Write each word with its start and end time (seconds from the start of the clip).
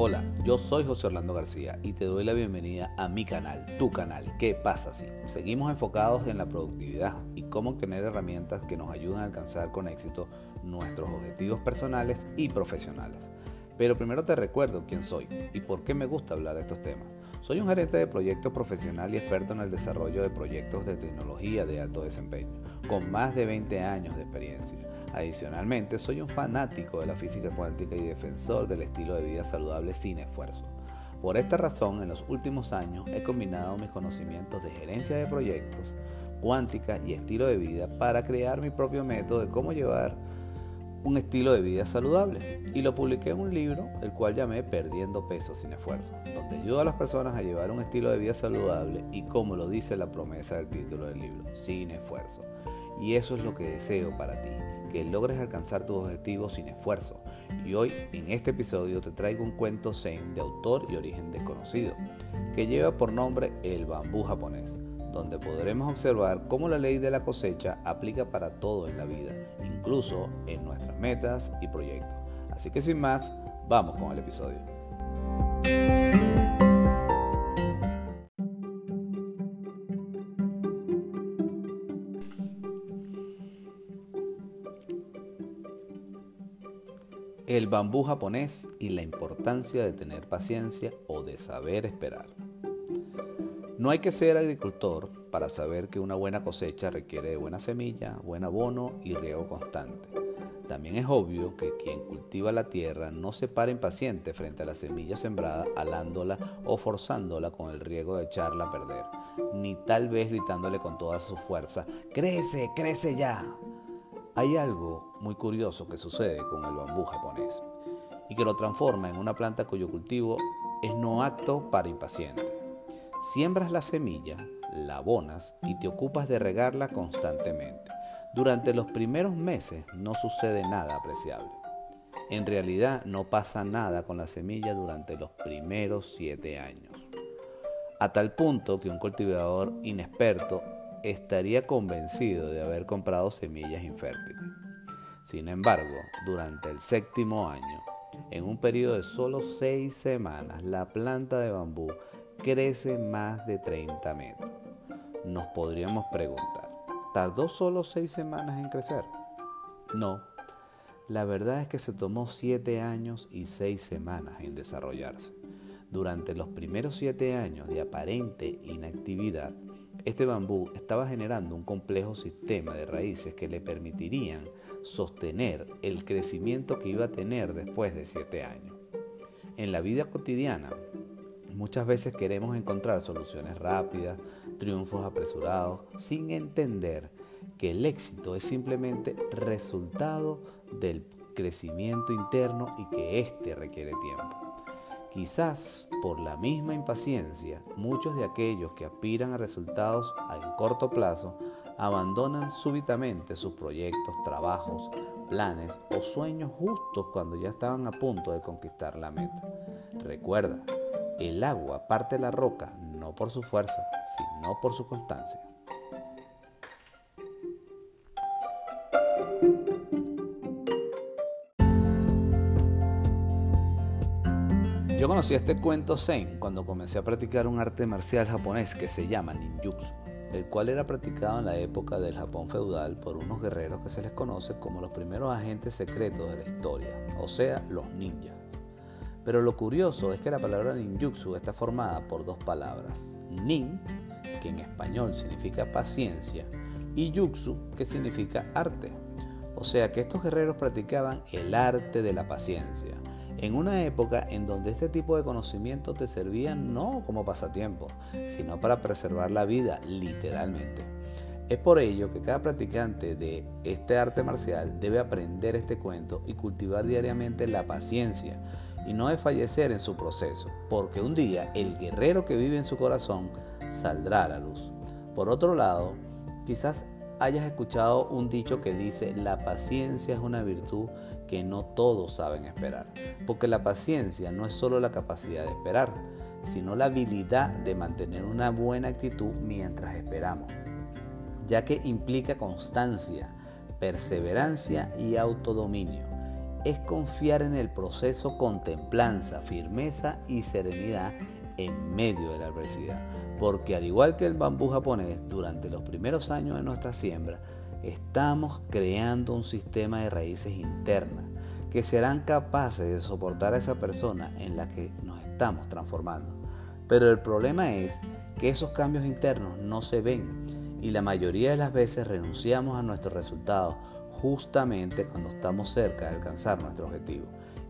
Hola, 0.00 0.22
yo 0.44 0.58
soy 0.58 0.84
José 0.84 1.08
Orlando 1.08 1.34
García 1.34 1.80
y 1.82 1.92
te 1.92 2.04
doy 2.04 2.22
la 2.22 2.32
bienvenida 2.32 2.94
a 2.96 3.08
mi 3.08 3.24
canal, 3.24 3.66
tu 3.80 3.90
canal, 3.90 4.24
¿Qué 4.38 4.54
pasa 4.54 4.94
si? 4.94 5.06
Seguimos 5.26 5.72
enfocados 5.72 6.28
en 6.28 6.38
la 6.38 6.46
productividad 6.46 7.16
y 7.34 7.42
cómo 7.42 7.70
obtener 7.70 8.04
herramientas 8.04 8.62
que 8.68 8.76
nos 8.76 8.92
ayuden 8.92 9.18
a 9.18 9.24
alcanzar 9.24 9.72
con 9.72 9.88
éxito 9.88 10.28
nuestros 10.62 11.08
objetivos 11.08 11.58
personales 11.62 12.28
y 12.36 12.48
profesionales. 12.48 13.28
Pero 13.76 13.98
primero 13.98 14.24
te 14.24 14.36
recuerdo 14.36 14.84
quién 14.86 15.02
soy 15.02 15.26
y 15.52 15.62
por 15.62 15.82
qué 15.82 15.94
me 15.94 16.06
gusta 16.06 16.34
hablar 16.34 16.54
de 16.54 16.60
estos 16.60 16.80
temas. 16.80 17.17
Soy 17.40 17.60
un 17.60 17.68
gerente 17.68 17.96
de 17.96 18.06
proyectos 18.06 18.52
profesional 18.52 19.14
y 19.14 19.16
experto 19.16 19.52
en 19.54 19.60
el 19.60 19.70
desarrollo 19.70 20.22
de 20.22 20.28
proyectos 20.28 20.84
de 20.84 20.96
tecnología 20.96 21.64
de 21.64 21.80
alto 21.80 22.02
desempeño, 22.02 22.52
con 22.88 23.10
más 23.10 23.34
de 23.34 23.46
20 23.46 23.80
años 23.80 24.16
de 24.16 24.22
experiencia. 24.22 24.78
Adicionalmente, 25.14 25.98
soy 25.98 26.20
un 26.20 26.28
fanático 26.28 27.00
de 27.00 27.06
la 27.06 27.14
física 27.14 27.48
cuántica 27.50 27.96
y 27.96 28.02
defensor 28.02 28.66
del 28.68 28.82
estilo 28.82 29.14
de 29.14 29.22
vida 29.22 29.44
saludable 29.44 29.94
sin 29.94 30.18
esfuerzo. 30.18 30.62
Por 31.22 31.36
esta 31.36 31.56
razón, 31.56 32.02
en 32.02 32.08
los 32.08 32.24
últimos 32.28 32.72
años 32.72 33.08
he 33.08 33.22
combinado 33.22 33.78
mis 33.78 33.90
conocimientos 33.90 34.62
de 34.62 34.70
gerencia 34.70 35.16
de 35.16 35.26
proyectos, 35.26 35.94
cuántica 36.40 37.00
y 37.04 37.14
estilo 37.14 37.46
de 37.46 37.56
vida 37.56 37.88
para 37.98 38.24
crear 38.24 38.60
mi 38.60 38.70
propio 38.70 39.04
método 39.04 39.40
de 39.40 39.48
cómo 39.48 39.72
llevar 39.72 40.16
un 41.04 41.16
estilo 41.16 41.52
de 41.52 41.60
vida 41.60 41.86
saludable 41.86 42.62
y 42.74 42.82
lo 42.82 42.94
publiqué 42.94 43.30
en 43.30 43.40
un 43.40 43.54
libro 43.54 43.88
el 44.02 44.12
cual 44.12 44.34
llamé 44.34 44.62
Perdiendo 44.62 45.26
peso 45.28 45.54
sin 45.54 45.72
esfuerzo, 45.72 46.12
donde 46.34 46.58
ayuda 46.58 46.82
a 46.82 46.84
las 46.84 46.94
personas 46.94 47.34
a 47.34 47.42
llevar 47.42 47.70
un 47.70 47.80
estilo 47.80 48.10
de 48.10 48.18
vida 48.18 48.34
saludable 48.34 49.04
y 49.12 49.22
como 49.22 49.56
lo 49.56 49.68
dice 49.68 49.96
la 49.96 50.10
promesa 50.10 50.56
del 50.56 50.68
título 50.68 51.06
del 51.06 51.20
libro, 51.20 51.54
sin 51.54 51.90
esfuerzo. 51.90 52.42
Y 53.00 53.14
eso 53.14 53.36
es 53.36 53.44
lo 53.44 53.54
que 53.54 53.64
deseo 53.64 54.16
para 54.16 54.42
ti, 54.42 54.48
que 54.90 55.04
logres 55.04 55.38
alcanzar 55.38 55.86
tus 55.86 55.98
objetivos 55.98 56.54
sin 56.54 56.68
esfuerzo. 56.68 57.20
Y 57.64 57.74
hoy 57.74 57.92
en 58.12 58.30
este 58.32 58.50
episodio 58.50 59.00
te 59.00 59.12
traigo 59.12 59.44
un 59.44 59.52
cuento 59.52 59.94
zen 59.94 60.34
de 60.34 60.40
autor 60.40 60.86
y 60.90 60.96
origen 60.96 61.30
desconocido, 61.30 61.94
que 62.54 62.66
lleva 62.66 62.96
por 62.96 63.12
nombre 63.12 63.52
El 63.62 63.86
bambú 63.86 64.24
japonés, 64.24 64.76
donde 65.12 65.38
podremos 65.38 65.90
observar 65.90 66.48
cómo 66.48 66.68
la 66.68 66.78
ley 66.78 66.98
de 66.98 67.10
la 67.10 67.22
cosecha 67.22 67.78
aplica 67.84 68.30
para 68.30 68.58
todo 68.58 68.88
en 68.88 68.98
la 68.98 69.04
vida, 69.04 69.32
incluso 69.78 70.28
en 70.46 70.64
nuestras 70.64 70.98
metas 70.98 71.52
y 71.60 71.68
proyectos. 71.68 72.10
Así 72.50 72.70
que 72.70 72.82
sin 72.82 73.00
más, 73.00 73.32
vamos 73.68 73.96
con 73.96 74.12
el 74.12 74.18
episodio. 74.18 74.58
El 87.46 87.66
bambú 87.66 88.02
japonés 88.02 88.68
y 88.78 88.90
la 88.90 89.02
importancia 89.02 89.82
de 89.84 89.92
tener 89.92 90.28
paciencia 90.28 90.92
o 91.06 91.22
de 91.22 91.38
saber 91.38 91.86
esperar. 91.86 92.26
No 93.78 93.90
hay 93.90 94.00
que 94.00 94.12
ser 94.12 94.36
agricultor 94.36 95.27
para 95.30 95.48
saber 95.48 95.88
que 95.88 96.00
una 96.00 96.14
buena 96.14 96.42
cosecha 96.42 96.90
requiere 96.90 97.30
de 97.30 97.36
buena 97.36 97.58
semilla, 97.58 98.18
buen 98.22 98.44
abono 98.44 98.92
y 99.02 99.14
riego 99.14 99.46
constante. 99.46 100.08
También 100.68 100.96
es 100.96 101.06
obvio 101.08 101.56
que 101.56 101.76
quien 101.82 102.00
cultiva 102.00 102.52
la 102.52 102.68
tierra 102.68 103.10
no 103.10 103.32
se 103.32 103.48
para 103.48 103.70
impaciente 103.70 104.34
frente 104.34 104.62
a 104.62 104.66
la 104.66 104.74
semilla 104.74 105.16
sembrada 105.16 105.64
alándola 105.76 106.60
o 106.64 106.76
forzándola 106.76 107.50
con 107.50 107.70
el 107.70 107.80
riego 107.80 108.16
de 108.16 108.24
echarla 108.24 108.64
a 108.64 108.70
perder, 108.70 109.04
ni 109.54 109.74
tal 109.86 110.08
vez 110.08 110.28
gritándole 110.28 110.78
con 110.78 110.98
toda 110.98 111.20
su 111.20 111.36
fuerza, 111.36 111.86
crece, 112.12 112.70
crece 112.76 113.16
ya, 113.16 113.46
hay 114.38 114.56
algo 114.56 115.14
muy 115.20 115.34
curioso 115.34 115.88
que 115.88 115.98
sucede 115.98 116.38
con 116.48 116.64
el 116.64 116.76
bambú 116.76 117.04
japonés 117.04 117.60
y 118.28 118.36
que 118.36 118.44
lo 118.44 118.54
transforma 118.54 119.08
en 119.08 119.16
una 119.16 119.34
planta 119.34 119.66
cuyo 119.66 119.90
cultivo 119.90 120.36
es 120.80 120.94
no 120.94 121.24
acto 121.24 121.70
para 121.70 121.88
impaciente. 121.88 122.46
Siembras 123.34 123.72
la 123.72 123.82
semilla, 123.82 124.36
la 124.72 124.96
abonas 124.96 125.54
y 125.62 125.78
te 125.78 125.88
ocupas 125.88 126.28
de 126.28 126.38
regarla 126.38 126.88
constantemente. 126.88 127.90
Durante 128.34 128.74
los 128.74 128.90
primeros 128.90 129.34
meses 129.34 129.84
no 129.94 130.14
sucede 130.14 130.62
nada 130.62 130.96
apreciable. 130.96 131.50
En 132.30 132.44
realidad 132.44 133.04
no 133.04 133.24
pasa 133.24 133.64
nada 133.64 134.02
con 134.02 134.18
la 134.18 134.26
semilla 134.26 134.74
durante 134.74 135.16
los 135.16 135.30
primeros 135.30 136.14
siete 136.16 136.58
años. 136.58 136.92
A 138.00 138.12
tal 138.12 138.32
punto 138.32 138.78
que 138.78 138.90
un 138.90 138.98
cultivador 138.98 139.72
inexperto 139.82 140.62
estaría 141.02 141.66
convencido 141.66 142.48
de 142.50 142.62
haber 142.62 142.86
comprado 142.86 143.30
semillas 143.30 143.82
infértiles. 143.82 144.42
Sin 145.24 145.48
embargo, 145.48 145.96
durante 146.26 146.70
el 146.70 146.80
séptimo 146.80 147.48
año, 147.48 147.82
en 148.30 148.44
un 148.44 148.58
periodo 148.58 148.96
de 148.96 149.02
solo 149.02 149.40
seis 149.40 149.94
semanas, 149.96 150.62
la 150.62 150.86
planta 150.88 151.38
de 151.40 151.50
bambú 151.50 151.92
crece 152.38 152.98
más 152.98 153.46
de 153.46 153.58
30 153.58 154.14
metros. 154.14 154.50
Nos 155.24 155.46
podríamos 155.48 156.06
preguntar, 156.12 156.70
¿tardó 157.12 157.48
solo 157.48 157.82
seis 157.82 158.12
semanas 158.12 158.58
en 158.58 158.70
crecer? 158.70 159.04
No, 159.94 160.22
la 161.08 161.24
verdad 161.24 161.62
es 161.62 161.68
que 161.68 161.78
se 161.78 161.92
tomó 161.92 162.26
siete 162.26 162.80
años 162.80 163.28
y 163.30 163.46
seis 163.46 163.82
semanas 163.82 164.40
en 164.40 164.54
desarrollarse. 164.54 165.34
Durante 165.90 166.34
los 166.34 166.48
primeros 166.48 166.96
siete 166.96 167.34
años 167.34 167.66
de 167.68 167.80
aparente 167.80 168.60
inactividad, 168.62 169.52
este 170.04 170.26
bambú 170.26 170.70
estaba 170.74 171.08
generando 171.08 171.56
un 171.56 171.64
complejo 171.64 172.14
sistema 172.14 172.74
de 172.74 172.86
raíces 172.86 173.34
que 173.34 173.48
le 173.48 173.60
permitirían 173.60 174.44
sostener 174.82 175.66
el 175.82 176.04
crecimiento 176.04 176.78
que 176.78 176.90
iba 176.90 177.06
a 177.06 177.10
tener 177.10 177.52
después 177.52 177.94
de 177.94 178.06
siete 178.06 178.44
años. 178.44 178.76
En 179.56 179.72
la 179.72 179.80
vida 179.80 180.04
cotidiana, 180.04 180.70
muchas 181.58 181.88
veces 181.88 182.14
queremos 182.14 182.56
encontrar 182.56 183.00
soluciones 183.00 183.58
rápidas, 183.58 184.16
triunfos 184.58 185.04
apresurados, 185.04 185.80
sin 185.98 186.30
entender 186.30 187.10
que 187.58 187.72
el 187.72 187.84
éxito 187.84 188.36
es 188.36 188.44
simplemente 188.44 189.16
resultado 189.32 190.38
del 190.80 191.04
crecimiento 191.34 192.12
interno 192.12 192.76
y 192.78 192.86
que 192.94 193.18
éste 193.18 193.56
requiere 193.56 193.90
tiempo. 194.00 194.36
Quizás 195.12 195.88
por 196.00 196.20
la 196.20 196.36
misma 196.36 196.74
impaciencia, 196.74 197.60
muchos 197.76 198.14
de 198.16 198.24
aquellos 198.24 198.72
que 198.74 198.84
aspiran 198.84 199.32
a 199.32 199.36
resultados 199.36 200.14
en 200.32 200.56
corto 200.56 200.88
plazo 200.88 201.36
abandonan 201.76 202.52
súbitamente 202.52 203.34
sus 203.34 203.54
proyectos, 203.54 204.14
trabajos, 204.24 204.90
planes 205.28 205.80
o 205.90 206.00
sueños 206.02 206.52
justos 206.56 207.06
cuando 207.12 207.34
ya 207.40 207.48
estaban 207.48 207.84
a 207.88 207.90
punto 207.90 208.30
de 208.30 208.40
conquistar 208.42 208.96
la 208.96 209.10
meta. 209.10 209.42
Recuerda, 210.04 210.62
el 211.18 211.42
agua 211.42 211.86
parte 211.88 212.18
la 212.18 212.30
roca 212.30 212.72
no 212.92 213.14
por 213.14 213.30
su 213.30 213.42
fuerza, 213.42 213.82
sino 214.16 214.58
por 214.60 214.74
su 214.74 214.86
constancia. 214.86 215.40
Yo 224.98 225.06
conocí 225.06 225.34
este 225.34 225.60
cuento 225.60 225.96
Zen 225.96 226.40
cuando 226.40 226.66
comencé 226.66 226.98
a 226.98 227.02
practicar 227.02 227.46
un 227.46 227.60
arte 227.60 227.86
marcial 227.86 228.26
japonés 228.26 228.74
que 228.74 228.88
se 228.88 229.06
llama 229.06 229.32
ninjutsu, 229.32 229.94
el 230.32 230.46
cual 230.46 230.68
era 230.68 230.88
practicado 230.88 231.38
en 231.38 231.44
la 231.44 231.56
época 231.56 232.00
del 232.00 232.16
Japón 232.16 232.48
feudal 232.48 232.98
por 232.98 233.16
unos 233.16 233.40
guerreros 233.40 233.80
que 233.80 233.90
se 233.90 234.02
les 234.02 234.10
conoce 234.10 234.58
como 234.58 234.80
los 234.80 234.90
primeros 234.90 235.32
agentes 235.32 235.76
secretos 235.76 236.28
de 236.30 236.44
la 236.44 236.50
historia, 236.50 237.06
o 237.20 237.28
sea, 237.28 237.64
los 237.70 237.88
ninjas. 237.90 238.47
Pero 239.28 239.42
lo 239.42 239.58
curioso 239.58 240.14
es 240.14 240.22
que 240.22 240.30
la 240.30 240.38
palabra 240.38 240.72
ninjutsu 240.72 241.36
está 241.36 241.52
formada 241.52 242.00
por 242.08 242.24
dos 242.24 242.38
palabras, 242.38 242.98
nin, 243.28 243.78
que 244.40 244.48
en 244.48 244.60
español 244.60 245.14
significa 245.14 245.70
paciencia, 245.70 246.46
y 246.96 247.12
jutsu, 247.14 247.58
que 247.76 247.84
significa 247.84 248.46
arte. 248.54 248.90
O 249.54 249.64
sea 249.64 249.92
que 249.92 250.00
estos 250.00 250.22
guerreros 250.22 250.56
practicaban 250.56 251.20
el 251.30 251.54
arte 251.54 252.00
de 252.00 252.14
la 252.14 252.26
paciencia 252.26 252.94
en 253.36 253.54
una 253.54 253.84
época 253.84 254.26
en 254.30 254.46
donde 254.46 254.70
este 254.70 254.88
tipo 254.88 255.14
de 255.18 255.24
conocimientos 255.24 255.98
te 255.98 256.08
servían 256.08 256.72
no 256.72 257.02
como 257.04 257.26
pasatiempo, 257.26 257.88
sino 258.34 258.58
para 258.58 258.80
preservar 258.80 259.30
la 259.30 259.44
vida 259.44 259.78
literalmente. 259.86 260.86
Es 261.50 261.58
por 261.58 261.80
ello 261.80 262.10
que 262.14 262.22
cada 262.22 262.42
practicante 262.42 263.14
de 263.14 263.44
este 263.64 263.98
arte 263.98 264.22
marcial 264.22 264.80
debe 264.80 264.98
aprender 264.98 265.54
este 265.54 265.78
cuento 265.78 266.22
y 266.26 266.32
cultivar 266.32 266.86
diariamente 266.86 267.46
la 267.46 267.64
paciencia 267.64 268.40
y 268.88 268.94
no 268.94 269.08
desfallecer 269.08 269.70
en 269.70 269.78
su 269.78 269.96
proceso, 269.96 270.48
porque 270.70 271.02
un 271.02 271.14
día 271.14 271.52
el 271.54 271.78
guerrero 271.78 272.24
que 272.24 272.36
vive 272.36 272.56
en 272.56 272.64
su 272.64 272.78
corazón 272.78 273.28
saldrá 273.68 274.24
a 274.24 274.28
la 274.28 274.38
luz. 274.38 274.72
Por 275.14 275.28
otro 275.28 275.54
lado, 275.54 275.92
quizás 276.46 276.86
hayas 277.20 277.44
escuchado 277.44 278.08
un 278.08 278.30
dicho 278.30 278.62
que 278.62 278.72
dice, 278.72 279.14
la 279.14 279.44
paciencia 279.44 280.14
es 280.14 280.20
una 280.20 280.42
virtud 280.42 280.88
que 281.26 281.44
no 281.44 281.66
todos 281.66 282.14
saben 282.14 282.46
esperar, 282.46 282.86
porque 283.26 283.46
la 283.46 283.62
paciencia 283.62 284.32
no 284.32 284.46
es 284.46 284.54
solo 284.54 284.80
la 284.80 284.90
capacidad 284.90 285.44
de 285.44 285.50
esperar, 285.50 285.92
sino 286.46 286.74
la 286.74 286.86
habilidad 286.86 287.50
de 287.50 287.74
mantener 287.74 288.24
una 288.24 288.48
buena 288.48 288.88
actitud 288.88 289.34
mientras 289.42 289.96
esperamos, 289.96 290.50
ya 291.46 291.62
que 291.62 291.78
implica 291.84 292.38
constancia, 292.38 293.34
perseverancia 293.78 294.94
y 294.98 295.16
autodominio. 295.16 296.07
Es 296.68 296.78
confiar 296.80 297.40
en 297.40 297.54
el 297.54 297.70
proceso 297.70 298.36
con 298.36 298.62
templanza, 298.62 299.40
firmeza 299.40 300.18
y 300.28 300.42
serenidad 300.42 301.14
en 301.56 301.94
medio 301.94 302.32
de 302.32 302.38
la 302.40 302.48
adversidad. 302.48 303.00
Porque 303.38 303.74
al 303.74 303.84
igual 303.84 304.16
que 304.16 304.26
el 304.26 304.34
bambú 304.34 304.68
japonés, 304.68 305.18
durante 305.30 305.70
los 305.70 305.80
primeros 305.80 306.30
años 306.30 306.58
de 306.58 306.62
nuestra 306.62 306.92
siembra, 306.92 307.40
estamos 307.82 308.60
creando 308.68 309.32
un 309.32 309.44
sistema 309.44 310.02
de 310.02 310.10
raíces 310.10 310.52
internas 310.52 311.24
que 311.70 311.82
serán 311.82 312.20
capaces 312.20 312.86
de 312.86 313.00
soportar 313.00 313.54
a 313.54 313.58
esa 313.58 313.76
persona 313.76 314.30
en 314.38 314.58
la 314.58 314.68
que 314.68 314.90
nos 315.02 315.22
estamos 315.24 315.70
transformando. 315.70 316.34
Pero 316.86 317.10
el 317.10 317.20
problema 317.20 317.72
es 317.72 317.98
que 318.38 318.50
esos 318.50 318.72
cambios 318.72 319.06
internos 319.06 319.56
no 319.58 319.80
se 319.80 320.02
ven 320.02 320.78
y 320.82 320.90
la 320.90 321.00
mayoría 321.00 321.50
de 321.50 321.56
las 321.56 321.72
veces 321.72 322.06
renunciamos 322.06 322.76
a 322.78 322.82
nuestros 322.82 323.14
resultados 323.14 323.74
justamente 324.20 325.04
cuando 325.04 325.30
estamos 325.30 325.70
cerca 325.70 326.08
de 326.08 326.16
alcanzar 326.16 326.62
nuestro 326.62 326.86
objetivo. 326.86 327.26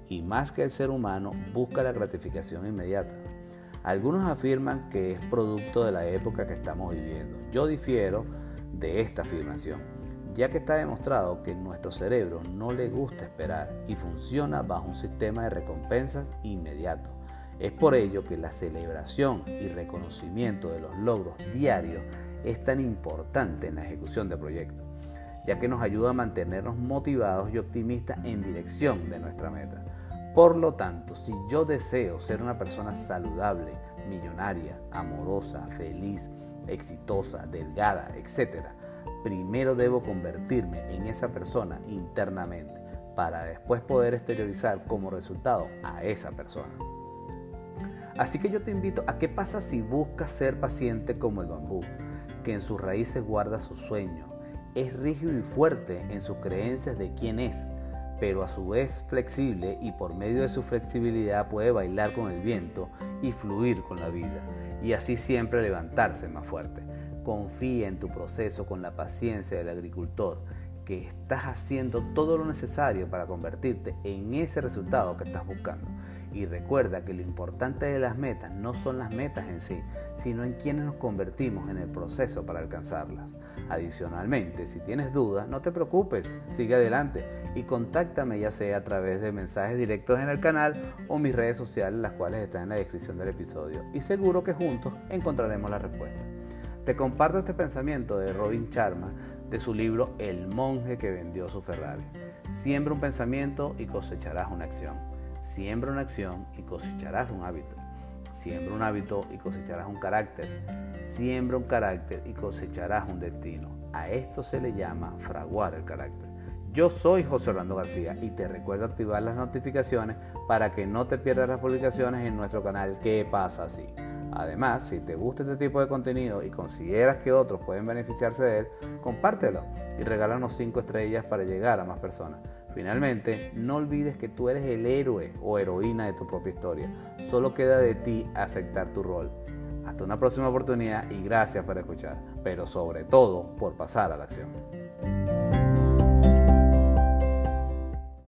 Y 0.08 0.22
más 0.22 0.52
que 0.52 0.62
el 0.62 0.70
ser 0.70 0.90
humano 0.90 1.32
busca 1.52 1.82
la 1.82 1.92
gratificación 1.92 2.66
inmediata. 2.66 3.14
Algunos 3.82 4.28
afirman 4.28 4.88
que 4.88 5.12
es 5.12 5.24
producto 5.26 5.84
de 5.84 5.92
la 5.92 6.06
época 6.06 6.46
que 6.46 6.54
estamos 6.54 6.94
viviendo. 6.94 7.38
Yo 7.52 7.66
difiero 7.66 8.24
de 8.72 9.00
esta 9.00 9.22
afirmación, 9.22 9.80
ya 10.34 10.50
que 10.50 10.58
está 10.58 10.74
demostrado 10.74 11.42
que 11.42 11.54
nuestro 11.54 11.90
cerebro 11.90 12.40
no 12.54 12.70
le 12.70 12.88
gusta 12.88 13.24
esperar 13.24 13.84
y 13.86 13.94
funciona 13.94 14.62
bajo 14.62 14.88
un 14.88 14.94
sistema 14.94 15.44
de 15.44 15.50
recompensas 15.50 16.26
inmediato. 16.42 17.10
Es 17.58 17.72
por 17.72 17.94
ello 17.94 18.24
que 18.24 18.36
la 18.36 18.52
celebración 18.52 19.42
y 19.46 19.68
reconocimiento 19.68 20.70
de 20.70 20.80
los 20.80 20.96
logros 20.98 21.34
diarios 21.52 22.02
es 22.44 22.62
tan 22.62 22.80
importante 22.80 23.66
en 23.66 23.74
la 23.76 23.84
ejecución 23.84 24.28
de 24.28 24.36
proyectos, 24.36 24.86
ya 25.48 25.58
que 25.58 25.66
nos 25.66 25.80
ayuda 25.80 26.10
a 26.10 26.12
mantenernos 26.12 26.76
motivados 26.76 27.50
y 27.50 27.56
optimistas 27.56 28.18
en 28.22 28.42
dirección 28.42 29.08
de 29.08 29.18
nuestra 29.18 29.48
meta. 29.48 29.82
Por 30.34 30.56
lo 30.56 30.74
tanto, 30.74 31.16
si 31.16 31.32
yo 31.48 31.64
deseo 31.64 32.20
ser 32.20 32.42
una 32.42 32.58
persona 32.58 32.94
saludable, 32.94 33.72
millonaria, 34.10 34.78
amorosa, 34.90 35.66
feliz, 35.70 36.28
exitosa, 36.66 37.46
delgada, 37.46 38.10
etc., 38.14 38.66
primero 39.24 39.74
debo 39.74 40.02
convertirme 40.02 40.82
en 40.94 41.06
esa 41.06 41.28
persona 41.28 41.80
internamente 41.86 42.78
para 43.16 43.42
después 43.44 43.80
poder 43.80 44.12
exteriorizar 44.12 44.84
como 44.84 45.08
resultado 45.08 45.66
a 45.82 46.04
esa 46.04 46.30
persona. 46.32 46.74
Así 48.18 48.38
que 48.38 48.50
yo 48.50 48.60
te 48.60 48.70
invito 48.70 49.02
a 49.06 49.16
qué 49.16 49.30
pasa 49.30 49.62
si 49.62 49.80
buscas 49.80 50.30
ser 50.30 50.60
paciente 50.60 51.18
como 51.18 51.40
el 51.40 51.48
bambú, 51.48 51.80
que 52.44 52.52
en 52.52 52.60
sus 52.60 52.78
raíces 52.78 53.24
guarda 53.24 53.60
su 53.60 53.74
sueño, 53.74 54.27
es 54.78 54.92
rígido 54.92 55.36
y 55.36 55.42
fuerte 55.42 56.00
en 56.10 56.20
sus 56.20 56.36
creencias 56.36 56.96
de 56.96 57.12
quién 57.14 57.40
es, 57.40 57.68
pero 58.20 58.44
a 58.44 58.48
su 58.48 58.68
vez 58.68 59.04
flexible 59.08 59.76
y 59.82 59.90
por 59.92 60.14
medio 60.14 60.42
de 60.42 60.48
su 60.48 60.62
flexibilidad 60.62 61.48
puede 61.48 61.72
bailar 61.72 62.12
con 62.12 62.30
el 62.30 62.40
viento 62.40 62.88
y 63.20 63.32
fluir 63.32 63.82
con 63.82 63.98
la 63.98 64.08
vida, 64.08 64.40
y 64.80 64.92
así 64.92 65.16
siempre 65.16 65.62
levantarse 65.62 66.28
más 66.28 66.46
fuerte. 66.46 66.82
Confía 67.24 67.88
en 67.88 67.98
tu 67.98 68.08
proceso 68.08 68.66
con 68.66 68.80
la 68.80 68.94
paciencia 68.94 69.58
del 69.58 69.68
agricultor, 69.68 70.44
que 70.88 71.06
estás 71.06 71.44
haciendo 71.44 72.02
todo 72.14 72.38
lo 72.38 72.46
necesario 72.46 73.10
para 73.10 73.26
convertirte 73.26 73.94
en 74.04 74.32
ese 74.32 74.62
resultado 74.62 75.18
que 75.18 75.24
estás 75.24 75.46
buscando. 75.46 75.86
Y 76.32 76.46
recuerda 76.46 77.04
que 77.04 77.12
lo 77.12 77.20
importante 77.20 77.84
de 77.84 77.98
las 77.98 78.16
metas 78.16 78.54
no 78.54 78.72
son 78.72 78.96
las 78.96 79.14
metas 79.14 79.48
en 79.48 79.60
sí, 79.60 79.82
sino 80.14 80.44
en 80.44 80.54
quienes 80.54 80.86
nos 80.86 80.94
convertimos 80.94 81.68
en 81.68 81.76
el 81.76 81.90
proceso 81.90 82.46
para 82.46 82.60
alcanzarlas. 82.60 83.36
Adicionalmente, 83.68 84.66
si 84.66 84.80
tienes 84.80 85.12
dudas, 85.12 85.46
no 85.46 85.60
te 85.60 85.72
preocupes, 85.72 86.34
sigue 86.48 86.76
adelante 86.76 87.22
y 87.54 87.64
contáctame 87.64 88.40
ya 88.40 88.50
sea 88.50 88.78
a 88.78 88.84
través 88.84 89.20
de 89.20 89.30
mensajes 89.30 89.76
directos 89.76 90.18
en 90.20 90.30
el 90.30 90.40
canal 90.40 90.94
o 91.06 91.18
mis 91.18 91.34
redes 91.34 91.58
sociales, 91.58 92.00
las 92.00 92.12
cuales 92.12 92.42
están 92.42 92.62
en 92.62 92.68
la 92.70 92.76
descripción 92.76 93.18
del 93.18 93.28
episodio. 93.28 93.84
Y 93.92 94.00
seguro 94.00 94.42
que 94.42 94.54
juntos 94.54 94.94
encontraremos 95.10 95.70
la 95.70 95.80
respuesta. 95.80 96.20
Te 96.86 96.96
comparto 96.96 97.40
este 97.40 97.52
pensamiento 97.52 98.18
de 98.18 98.32
Robin 98.32 98.70
Charma 98.70 99.12
de 99.50 99.60
su 99.60 99.74
libro 99.74 100.14
El 100.18 100.48
monje 100.48 100.98
que 100.98 101.10
vendió 101.10 101.48
su 101.48 101.62
Ferrari. 101.62 102.04
Siembra 102.50 102.94
un 102.94 103.00
pensamiento 103.00 103.74
y 103.78 103.86
cosecharás 103.86 104.50
una 104.50 104.64
acción. 104.64 104.96
Siembra 105.40 105.92
una 105.92 106.02
acción 106.02 106.46
y 106.56 106.62
cosecharás 106.62 107.30
un 107.30 107.42
hábito. 107.42 107.76
Siembra 108.32 108.74
un 108.74 108.82
hábito 108.82 109.26
y 109.32 109.38
cosecharás 109.38 109.88
un 109.88 109.98
carácter. 109.98 110.46
Siembra 111.02 111.56
un 111.56 111.64
carácter 111.64 112.22
y 112.26 112.32
cosecharás 112.32 113.10
un 113.10 113.20
destino. 113.20 113.68
A 113.92 114.08
esto 114.08 114.42
se 114.42 114.60
le 114.60 114.74
llama 114.74 115.14
fraguar 115.18 115.74
el 115.74 115.84
carácter. 115.84 116.28
Yo 116.72 116.90
soy 116.90 117.24
José 117.24 117.50
Orlando 117.50 117.76
García 117.76 118.16
y 118.20 118.30
te 118.30 118.46
recuerdo 118.46 118.84
activar 118.84 119.22
las 119.22 119.36
notificaciones 119.36 120.16
para 120.46 120.72
que 120.72 120.86
no 120.86 121.06
te 121.06 121.18
pierdas 121.18 121.48
las 121.48 121.60
publicaciones 121.60 122.26
en 122.26 122.36
nuestro 122.36 122.62
canal 122.62 123.00
¿Qué 123.00 123.26
pasa 123.28 123.64
así? 123.64 123.86
Además, 124.38 124.84
si 124.84 125.00
te 125.00 125.16
gusta 125.16 125.42
este 125.42 125.56
tipo 125.56 125.80
de 125.80 125.88
contenido 125.88 126.44
y 126.44 126.50
consideras 126.50 127.16
que 127.16 127.32
otros 127.32 127.60
pueden 127.66 127.84
beneficiarse 127.84 128.44
de 128.44 128.58
él, 128.60 128.68
compártelo 129.02 129.64
y 129.98 130.04
regálanos 130.04 130.52
5 130.52 130.78
estrellas 130.78 131.24
para 131.24 131.42
llegar 131.42 131.80
a 131.80 131.84
más 131.84 131.98
personas. 131.98 132.38
Finalmente, 132.72 133.50
no 133.56 133.76
olvides 133.76 134.16
que 134.16 134.28
tú 134.28 134.48
eres 134.48 134.64
el 134.64 134.86
héroe 134.86 135.32
o 135.42 135.58
heroína 135.58 136.06
de 136.06 136.12
tu 136.12 136.24
propia 136.24 136.52
historia. 136.52 136.88
Solo 137.28 137.52
queda 137.52 137.78
de 137.78 137.96
ti 137.96 138.30
aceptar 138.34 138.92
tu 138.92 139.02
rol. 139.02 139.28
Hasta 139.84 140.04
una 140.04 140.20
próxima 140.20 140.48
oportunidad 140.48 141.10
y 141.10 141.20
gracias 141.24 141.64
por 141.64 141.76
escuchar, 141.76 142.22
pero 142.44 142.68
sobre 142.68 143.02
todo 143.02 143.56
por 143.56 143.74
pasar 143.76 144.12
a 144.12 144.16
la 144.16 144.24
acción. 144.24 144.87